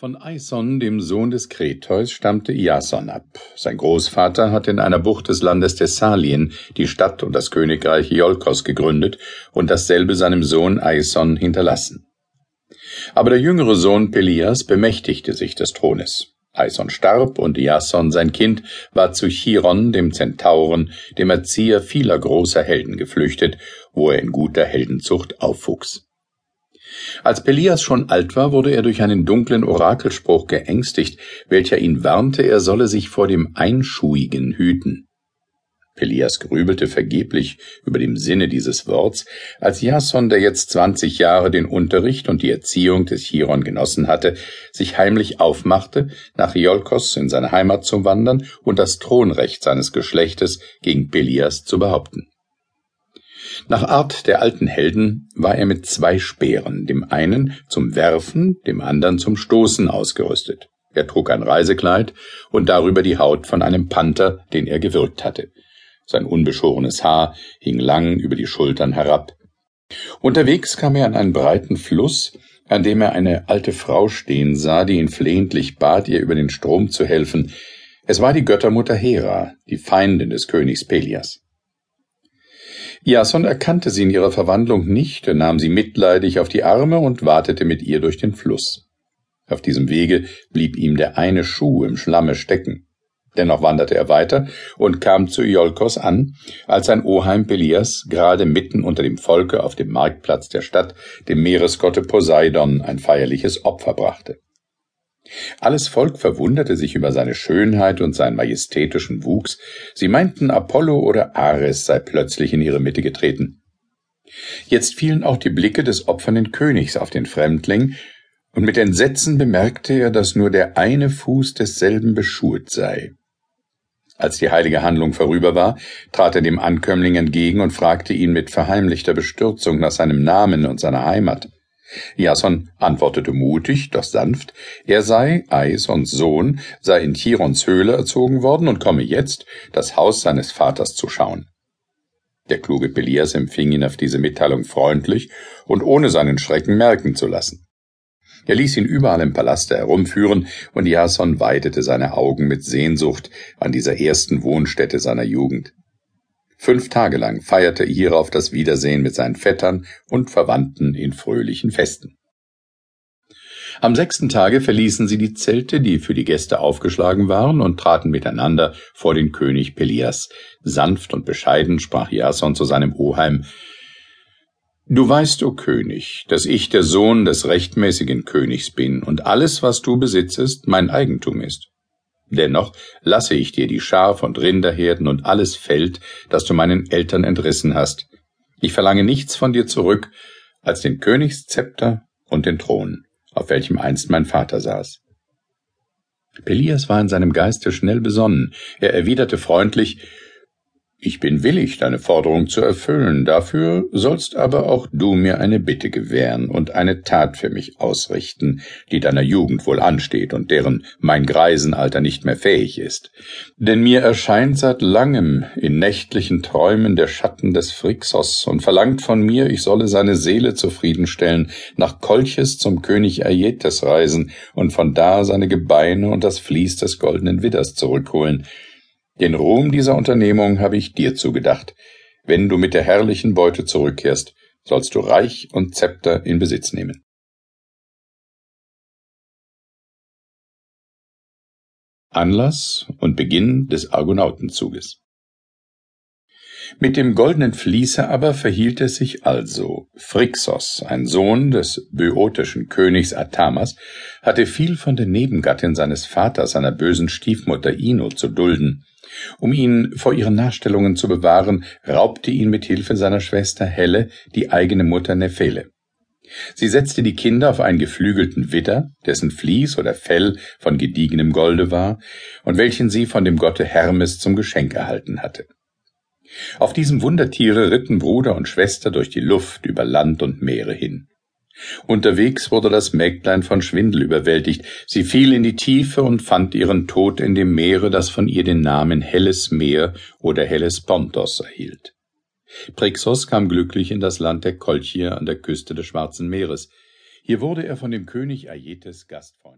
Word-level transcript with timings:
Von 0.00 0.14
Aison, 0.14 0.78
dem 0.78 1.00
Sohn 1.00 1.32
des 1.32 1.48
Kretheus, 1.48 2.12
stammte 2.12 2.52
Iason 2.52 3.10
ab. 3.10 3.24
Sein 3.56 3.78
Großvater 3.78 4.52
hatte 4.52 4.70
in 4.70 4.78
einer 4.78 5.00
Bucht 5.00 5.26
des 5.26 5.42
Landes 5.42 5.74
Thessalien 5.74 6.52
die 6.76 6.86
Stadt 6.86 7.24
und 7.24 7.32
das 7.32 7.50
Königreich 7.50 8.12
Iolkos 8.12 8.62
gegründet 8.62 9.18
und 9.50 9.70
dasselbe 9.70 10.14
seinem 10.14 10.44
Sohn 10.44 10.78
Aison 10.78 11.34
hinterlassen. 11.36 12.06
Aber 13.16 13.30
der 13.30 13.40
jüngere 13.40 13.74
Sohn 13.74 14.12
Pelias 14.12 14.62
bemächtigte 14.62 15.32
sich 15.32 15.56
des 15.56 15.72
Thrones. 15.72 16.28
Aison 16.52 16.90
starb 16.90 17.40
und 17.40 17.58
Iason, 17.58 18.12
sein 18.12 18.30
Kind, 18.30 18.62
war 18.92 19.14
zu 19.14 19.26
Chiron, 19.26 19.90
dem 19.90 20.12
Zentauren, 20.12 20.92
dem 21.18 21.28
Erzieher 21.28 21.80
vieler 21.80 22.20
großer 22.20 22.62
Helden 22.62 22.98
geflüchtet, 22.98 23.58
wo 23.92 24.12
er 24.12 24.20
in 24.20 24.30
guter 24.30 24.64
Heldenzucht 24.64 25.40
aufwuchs. 25.40 26.07
Als 27.24 27.44
Pelias 27.44 27.82
schon 27.82 28.08
alt 28.10 28.36
war, 28.36 28.52
wurde 28.52 28.70
er 28.70 28.82
durch 28.82 29.02
einen 29.02 29.24
dunklen 29.24 29.64
Orakelspruch 29.64 30.46
geängstigt, 30.46 31.20
welcher 31.48 31.78
ihn 31.78 32.04
warnte, 32.04 32.42
er 32.42 32.60
solle 32.60 32.88
sich 32.88 33.08
vor 33.08 33.28
dem 33.28 33.52
Einschuhigen 33.54 34.54
hüten. 34.54 35.08
Pelias 35.98 36.38
grübelte 36.38 36.86
vergeblich 36.86 37.58
über 37.84 37.98
dem 37.98 38.16
Sinne 38.16 38.48
dieses 38.48 38.86
Worts, 38.86 39.26
als 39.60 39.80
Jason, 39.82 40.28
der 40.28 40.38
jetzt 40.38 40.70
zwanzig 40.70 41.18
Jahre 41.18 41.50
den 41.50 41.66
Unterricht 41.66 42.28
und 42.28 42.42
die 42.42 42.50
Erziehung 42.50 43.04
des 43.04 43.22
Chiron 43.22 43.64
genossen 43.64 44.06
hatte, 44.06 44.36
sich 44.72 44.96
heimlich 44.96 45.40
aufmachte, 45.40 46.08
nach 46.36 46.54
Iolkos 46.54 47.16
in 47.16 47.28
seine 47.28 47.50
Heimat 47.50 47.84
zu 47.84 48.04
wandern 48.04 48.46
und 48.62 48.78
das 48.78 48.98
Thronrecht 48.98 49.64
seines 49.64 49.92
Geschlechtes 49.92 50.60
gegen 50.82 51.10
Pelias 51.10 51.64
zu 51.64 51.80
behaupten. 51.80 52.28
Nach 53.66 53.82
Art 53.82 54.26
der 54.26 54.40
alten 54.40 54.66
Helden 54.66 55.28
war 55.34 55.56
er 55.56 55.66
mit 55.66 55.86
zwei 55.86 56.18
Speeren, 56.18 56.86
dem 56.86 57.04
einen 57.04 57.54
zum 57.68 57.94
Werfen, 57.96 58.56
dem 58.66 58.80
anderen 58.80 59.18
zum 59.18 59.36
Stoßen 59.36 59.88
ausgerüstet. 59.88 60.68
Er 60.94 61.06
trug 61.06 61.30
ein 61.30 61.42
Reisekleid 61.42 62.14
und 62.50 62.68
darüber 62.68 63.02
die 63.02 63.18
Haut 63.18 63.46
von 63.46 63.62
einem 63.62 63.88
Panther, 63.88 64.44
den 64.52 64.66
er 64.66 64.78
gewürgt 64.78 65.24
hatte. 65.24 65.50
Sein 66.06 66.24
unbeschorenes 66.24 67.04
Haar 67.04 67.34
hing 67.60 67.78
lang 67.78 68.18
über 68.18 68.36
die 68.36 68.46
Schultern 68.46 68.92
herab. 68.92 69.32
Unterwegs 70.20 70.76
kam 70.76 70.96
er 70.96 71.06
an 71.06 71.14
einen 71.14 71.32
breiten 71.32 71.76
Fluss, 71.76 72.32
an 72.68 72.82
dem 72.82 73.00
er 73.00 73.12
eine 73.12 73.48
alte 73.48 73.72
Frau 73.72 74.08
stehen 74.08 74.56
sah, 74.56 74.84
die 74.84 74.98
ihn 74.98 75.08
flehentlich 75.08 75.76
bat, 75.76 76.08
ihr 76.08 76.20
über 76.20 76.34
den 76.34 76.50
Strom 76.50 76.90
zu 76.90 77.06
helfen. 77.06 77.52
Es 78.06 78.20
war 78.20 78.32
die 78.32 78.44
Göttermutter 78.44 78.94
Hera, 78.94 79.52
die 79.68 79.78
Feindin 79.78 80.30
des 80.30 80.48
Königs 80.48 80.86
Pelias. 80.86 81.40
Jason 83.08 83.46
erkannte 83.46 83.88
sie 83.88 84.02
in 84.02 84.10
ihrer 84.10 84.30
Verwandlung 84.30 84.86
nicht, 84.86 85.26
er 85.26 85.32
nahm 85.32 85.58
sie 85.58 85.70
mitleidig 85.70 86.40
auf 86.40 86.50
die 86.50 86.62
Arme 86.62 86.98
und 86.98 87.24
watete 87.24 87.64
mit 87.64 87.82
ihr 87.82 88.00
durch 88.00 88.18
den 88.18 88.34
Fluss. 88.34 88.90
Auf 89.46 89.62
diesem 89.62 89.88
Wege 89.88 90.26
blieb 90.52 90.76
ihm 90.76 90.98
der 90.98 91.16
eine 91.16 91.42
Schuh 91.42 91.84
im 91.84 91.96
Schlamme 91.96 92.34
stecken. 92.34 92.86
Dennoch 93.34 93.62
wanderte 93.62 93.94
er 93.94 94.10
weiter 94.10 94.48
und 94.76 95.00
kam 95.00 95.28
zu 95.28 95.42
Iolkos 95.42 95.96
an, 95.96 96.34
als 96.66 96.84
sein 96.84 97.02
Oheim 97.02 97.46
Pelias 97.46 98.04
gerade 98.10 98.44
mitten 98.44 98.84
unter 98.84 99.02
dem 99.02 99.16
Volke 99.16 99.62
auf 99.62 99.74
dem 99.74 99.88
Marktplatz 99.88 100.50
der 100.50 100.60
Stadt 100.60 100.94
dem 101.28 101.42
Meeresgotte 101.42 102.02
Poseidon 102.02 102.82
ein 102.82 102.98
feierliches 102.98 103.64
Opfer 103.64 103.94
brachte. 103.94 104.36
Alles 105.60 105.88
Volk 105.88 106.18
verwunderte 106.18 106.76
sich 106.76 106.94
über 106.94 107.12
seine 107.12 107.34
Schönheit 107.34 108.00
und 108.00 108.14
seinen 108.14 108.36
majestätischen 108.36 109.24
Wuchs, 109.24 109.58
sie 109.94 110.08
meinten 110.08 110.50
Apollo 110.50 110.98
oder 110.98 111.36
Ares 111.36 111.86
sei 111.86 111.98
plötzlich 111.98 112.52
in 112.52 112.62
ihre 112.62 112.80
Mitte 112.80 113.02
getreten. 113.02 113.62
Jetzt 114.66 114.94
fielen 114.94 115.24
auch 115.24 115.36
die 115.36 115.50
Blicke 115.50 115.84
des 115.84 116.08
opfernden 116.08 116.52
Königs 116.52 116.96
auf 116.96 117.10
den 117.10 117.26
Fremdling, 117.26 117.94
und 118.52 118.64
mit 118.64 118.78
Entsetzen 118.78 119.38
bemerkte 119.38 119.92
er, 119.92 120.10
dass 120.10 120.34
nur 120.34 120.50
der 120.50 120.76
eine 120.76 121.10
Fuß 121.10 121.54
desselben 121.54 122.14
beschuhet 122.14 122.70
sei. 122.70 123.12
Als 124.16 124.38
die 124.38 124.50
heilige 124.50 124.82
Handlung 124.82 125.12
vorüber 125.12 125.54
war, 125.54 125.78
trat 126.10 126.34
er 126.34 126.42
dem 126.42 126.58
Ankömmling 126.58 127.14
entgegen 127.14 127.60
und 127.60 127.70
fragte 127.70 128.14
ihn 128.14 128.32
mit 128.32 128.50
verheimlichter 128.50 129.14
Bestürzung 129.14 129.78
nach 129.78 129.92
seinem 129.92 130.24
Namen 130.24 130.66
und 130.66 130.80
seiner 130.80 131.04
Heimat. 131.04 131.48
Jason 132.16 132.70
antwortete 132.76 133.32
mutig, 133.32 133.90
doch 133.90 134.04
sanft, 134.04 134.52
er 134.84 135.02
sei, 135.02 135.44
Aesons 135.48 136.10
Sohn, 136.10 136.60
sei 136.80 137.00
in 137.02 137.14
Chirons 137.14 137.66
Höhle 137.66 137.92
erzogen 137.92 138.42
worden 138.42 138.68
und 138.68 138.80
komme 138.80 139.02
jetzt, 139.02 139.46
das 139.72 139.96
Haus 139.96 140.20
seines 140.20 140.52
Vaters 140.52 140.94
zu 140.94 141.08
schauen. 141.08 141.46
Der 142.48 142.60
kluge 142.60 142.88
Pelias 142.88 143.34
empfing 143.34 143.72
ihn 143.72 143.84
auf 143.84 143.96
diese 143.96 144.18
Mitteilung 144.18 144.64
freundlich 144.64 145.30
und 145.66 145.82
ohne 145.82 146.10
seinen 146.10 146.38
Schrecken 146.38 146.76
merken 146.76 147.14
zu 147.14 147.26
lassen. 147.26 147.66
Er 148.46 148.54
ließ 148.54 148.78
ihn 148.78 148.86
überall 148.86 149.20
im 149.20 149.34
Palaste 149.34 149.76
herumführen, 149.76 150.48
und 150.72 150.86
Jason 150.86 151.38
weidete 151.38 151.82
seine 151.82 152.14
Augen 152.14 152.48
mit 152.48 152.64
Sehnsucht 152.64 153.30
an 153.58 153.72
dieser 153.72 154.00
ersten 154.00 154.42
Wohnstätte 154.42 155.00
seiner 155.00 155.24
Jugend. 155.24 155.74
Fünf 156.60 156.88
Tage 156.88 157.18
lang 157.18 157.40
feierte 157.40 157.84
er 157.84 157.88
hierauf 157.88 158.30
das 158.30 158.52
Wiedersehen 158.52 159.00
mit 159.02 159.14
seinen 159.14 159.36
Vettern 159.36 159.86
und 160.10 160.30
Verwandten 160.30 160.94
in 160.94 161.12
fröhlichen 161.12 161.70
Festen. 161.70 162.18
Am 163.80 163.94
sechsten 163.94 164.28
Tage 164.28 164.60
verließen 164.60 165.06
sie 165.06 165.18
die 165.18 165.34
Zelte, 165.34 165.80
die 165.80 166.00
für 166.00 166.14
die 166.14 166.24
Gäste 166.24 166.58
aufgeschlagen 166.58 167.28
waren, 167.28 167.60
und 167.60 167.78
traten 167.78 168.10
miteinander 168.10 168.74
vor 168.92 169.14
den 169.14 169.30
König 169.30 169.76
Pelias. 169.76 170.28
Sanft 170.62 171.14
und 171.14 171.24
bescheiden 171.24 171.78
sprach 171.78 172.10
Jason 172.10 172.56
zu 172.56 172.64
seinem 172.64 172.92
Oheim, 172.94 173.44
Du 174.90 175.06
weißt, 175.06 175.42
o 175.42 175.52
König, 175.52 176.24
dass 176.28 176.46
ich 176.46 176.70
der 176.70 176.82
Sohn 176.82 177.26
des 177.26 177.46
rechtmäßigen 177.46 178.24
Königs 178.24 178.70
bin 178.70 179.02
und 179.02 179.26
alles, 179.26 179.62
was 179.62 179.82
du 179.82 179.98
besitzest, 179.98 180.66
mein 180.66 180.88
Eigentum 180.88 181.42
ist. 181.42 181.68
Dennoch 182.30 182.72
lasse 183.02 183.34
ich 183.34 183.52
dir 183.52 183.66
die 183.66 183.80
Schaf- 183.80 184.22
und 184.22 184.38
Rinderherden 184.38 185.08
und 185.08 185.24
alles 185.24 185.56
Feld, 185.56 186.00
das 186.28 186.44
du 186.44 186.54
meinen 186.54 186.90
Eltern 186.90 187.24
entrissen 187.24 187.74
hast. 187.74 188.06
Ich 188.60 188.72
verlange 188.72 189.04
nichts 189.04 189.36
von 189.36 189.52
dir 189.52 189.66
zurück 189.66 190.10
als 190.60 190.80
den 190.80 190.98
Königszepter 190.98 192.02
und 192.28 192.44
den 192.44 192.58
Thron, 192.58 193.04
auf 193.32 193.50
welchem 193.50 193.78
einst 193.78 194.10
mein 194.10 194.26
Vater 194.26 194.60
saß. 194.60 195.00
Pelias 196.44 196.88
war 196.88 197.00
in 197.00 197.08
seinem 197.08 197.32
Geiste 197.32 197.72
schnell 197.72 198.00
besonnen. 198.00 198.54
Er 198.80 198.94
erwiderte 198.94 199.38
freundlich, 199.38 200.06
ich 201.00 201.20
bin 201.20 201.44
willig, 201.44 201.78
deine 201.78 202.00
Forderung 202.00 202.48
zu 202.48 202.60
erfüllen, 202.60 203.24
dafür 203.24 203.84
sollst 203.92 204.34
aber 204.34 204.66
auch 204.66 204.88
du 204.92 205.14
mir 205.14 205.38
eine 205.38 205.60
Bitte 205.60 205.90
gewähren 205.90 206.50
und 206.50 206.72
eine 206.72 207.02
Tat 207.02 207.36
für 207.36 207.50
mich 207.50 207.78
ausrichten, 207.80 208.62
die 208.90 208.98
deiner 208.98 209.22
Jugend 209.22 209.64
wohl 209.64 209.78
ansteht 209.78 210.34
und 210.34 210.50
deren 210.50 210.84
mein 210.98 211.24
Greisenalter 211.24 212.00
nicht 212.00 212.24
mehr 212.24 212.36
fähig 212.36 212.80
ist. 212.80 213.12
Denn 213.56 213.80
mir 213.80 214.00
erscheint 214.00 214.58
seit 214.58 214.82
langem 214.82 215.44
in 215.54 215.78
nächtlichen 215.78 216.42
Träumen 216.42 216.96
der 216.96 217.06
Schatten 217.06 217.54
des 217.54 217.70
Phrixos 217.70 218.44
und 218.48 218.64
verlangt 218.64 219.00
von 219.00 219.22
mir, 219.22 219.50
ich 219.50 219.62
solle 219.62 219.86
seine 219.86 220.16
Seele 220.16 220.54
zufriedenstellen, 220.54 221.52
nach 221.76 222.00
Kolchis 222.00 222.58
zum 222.58 222.82
König 222.82 223.24
Aietes 223.24 223.84
reisen 223.84 224.32
und 224.52 224.72
von 224.72 224.94
da 224.94 225.22
seine 225.22 225.46
Gebeine 225.46 226.10
und 226.10 226.24
das 226.24 226.40
Vlies 226.40 226.74
des 226.74 226.98
goldenen 226.98 227.44
Widders 227.44 227.76
zurückholen, 227.76 228.46
den 229.20 229.34
Ruhm 229.34 229.72
dieser 229.72 229.96
Unternehmung 229.96 230.60
habe 230.60 230.76
ich 230.76 230.92
dir 230.92 231.14
zugedacht. 231.14 231.74
Wenn 232.24 232.48
du 232.48 232.58
mit 232.58 232.74
der 232.74 232.82
herrlichen 232.82 233.34
Beute 233.34 233.64
zurückkehrst, 233.64 234.34
sollst 234.64 234.94
du 234.94 235.00
Reich 235.00 235.48
und 235.52 235.74
Zepter 235.74 236.24
in 236.26 236.38
Besitz 236.38 236.72
nehmen. 236.72 237.04
Anlass 242.10 242.86
und 242.98 243.16
Beginn 243.16 243.66
des 243.68 243.92
Argonautenzuges 243.92 245.00
mit 246.78 246.96
dem 246.96 247.14
goldenen 247.14 247.54
Vließe 247.54 248.08
aber 248.08 248.34
verhielt 248.34 248.80
es 248.80 248.96
sich 248.96 249.24
also. 249.26 249.88
Phrixos, 249.96 250.82
ein 250.86 251.06
Sohn 251.06 251.50
des 251.50 251.88
böotischen 251.90 252.68
Königs 252.68 253.12
Athamas, 253.14 253.76
hatte 254.22 254.46
viel 254.46 254.76
von 254.76 254.96
der 254.96 255.06
Nebengattin 255.06 255.74
seines 255.74 256.06
Vaters, 256.06 256.52
seiner 256.52 256.72
bösen 256.72 257.08
Stiefmutter 257.08 257.74
Ino, 257.78 258.10
zu 258.10 258.28
dulden. 258.28 258.84
Um 259.38 259.52
ihn 259.52 259.92
vor 259.96 260.12
ihren 260.12 260.34
Nachstellungen 260.34 260.96
zu 260.96 261.08
bewahren, 261.08 261.64
raubte 261.86 262.30
ihn 262.30 262.50
mit 262.50 262.64
Hilfe 262.64 262.96
seiner 262.96 263.20
Schwester 263.20 263.66
Helle 263.66 264.08
die 264.34 264.50
eigene 264.50 264.84
Mutter 264.84 265.14
Nephele. 265.14 265.70
Sie 266.54 266.68
setzte 266.68 267.02
die 267.02 267.14
Kinder 267.14 267.50
auf 267.50 267.60
einen 267.60 267.78
geflügelten 267.78 268.52
Widder, 268.52 268.90
dessen 269.06 269.30
Vlies 269.30 269.78
oder 269.78 269.94
Fell 269.94 270.38
von 270.58 270.78
gediegenem 270.78 271.32
Golde 271.32 271.70
war 271.70 271.98
und 272.44 272.58
welchen 272.58 272.90
sie 272.90 273.06
von 273.06 273.24
dem 273.24 273.36
Gotte 273.36 273.64
Hermes 273.64 274.18
zum 274.18 274.36
Geschenk 274.36 274.74
erhalten 274.74 275.22
hatte. 275.22 275.46
Auf 276.58 276.72
diesem 276.72 277.00
Wundertiere 277.00 277.70
ritten 277.70 277.98
Bruder 277.98 278.36
und 278.36 278.48
Schwester 278.48 278.90
durch 278.90 279.08
die 279.08 279.20
Luft 279.20 279.64
über 279.64 279.84
Land 279.84 280.22
und 280.22 280.42
Meere 280.42 280.74
hin. 280.74 281.08
Unterwegs 281.88 282.50
wurde 282.50 282.68
das 282.68 282.92
Mägdlein 282.92 283.42
von 283.42 283.62
Schwindel 283.62 284.02
überwältigt. 284.02 284.62
Sie 284.86 285.04
fiel 285.04 285.32
in 285.32 285.42
die 285.42 285.56
Tiefe 285.56 286.02
und 286.02 286.20
fand 286.20 286.54
ihren 286.54 286.86
Tod 286.86 287.18
in 287.18 287.34
dem 287.34 287.54
Meere, 287.54 287.88
das 287.88 288.10
von 288.10 288.28
ihr 288.28 288.44
den 288.44 288.60
Namen 288.60 289.00
Helles 289.00 289.50
Meer 289.50 289.94
oder 290.18 290.44
Helles 290.44 290.82
Pontos 290.82 291.40
erhielt. 291.40 291.94
Prixos 292.76 293.26
kam 293.26 293.48
glücklich 293.48 293.90
in 293.90 294.00
das 294.00 294.18
Land 294.18 294.44
der 294.44 294.58
Kolchier 294.58 295.16
an 295.16 295.24
der 295.24 295.40
Küste 295.40 295.74
des 295.74 295.86
Schwarzen 295.86 296.28
Meeres. 296.28 296.68
Hier 297.22 297.40
wurde 297.40 297.66
er 297.66 297.78
von 297.78 297.90
dem 297.90 298.04
König 298.04 298.50
Aietes 298.50 299.08
Gastfreund. 299.08 299.56